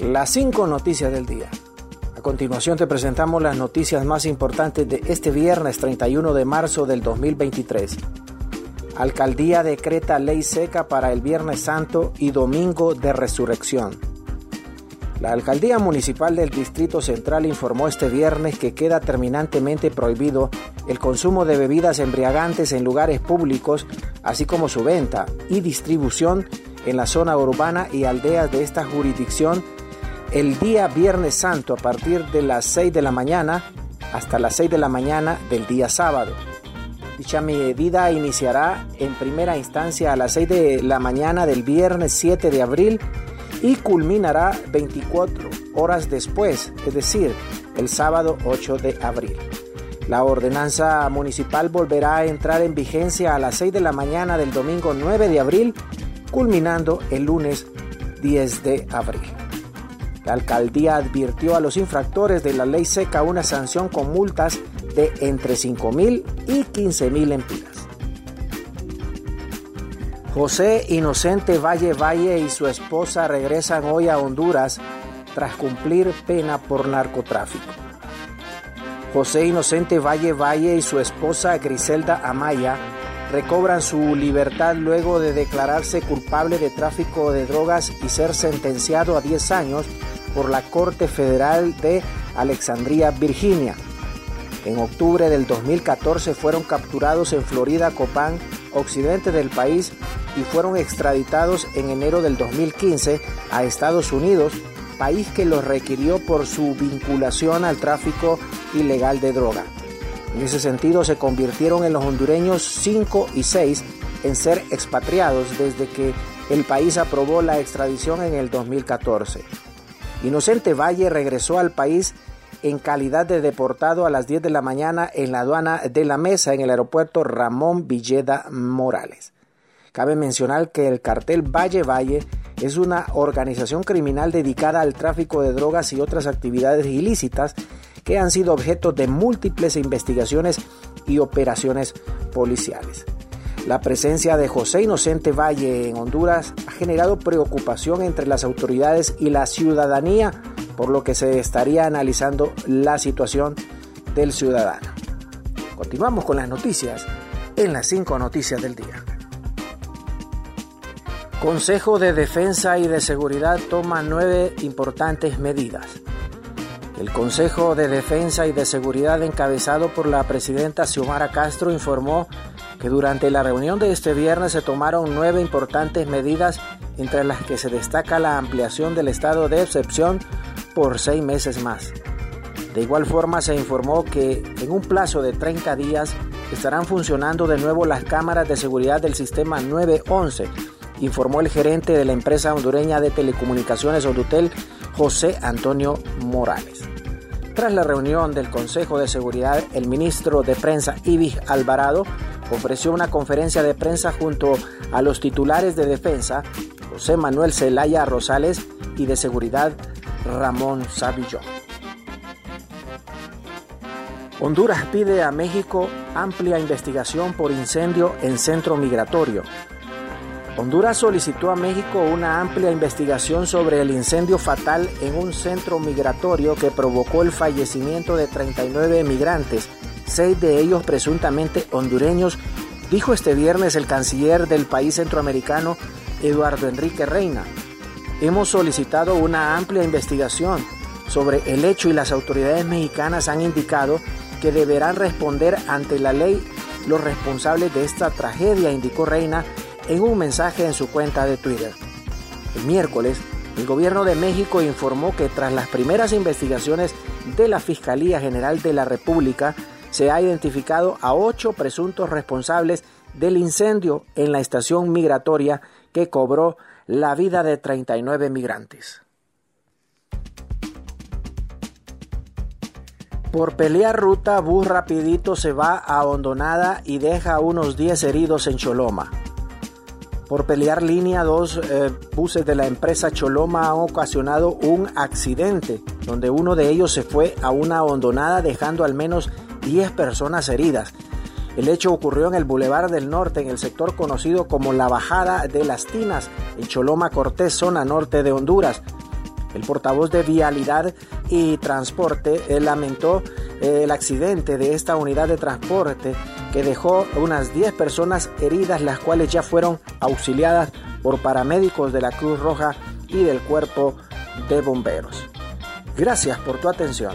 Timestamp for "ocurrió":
291.92-292.28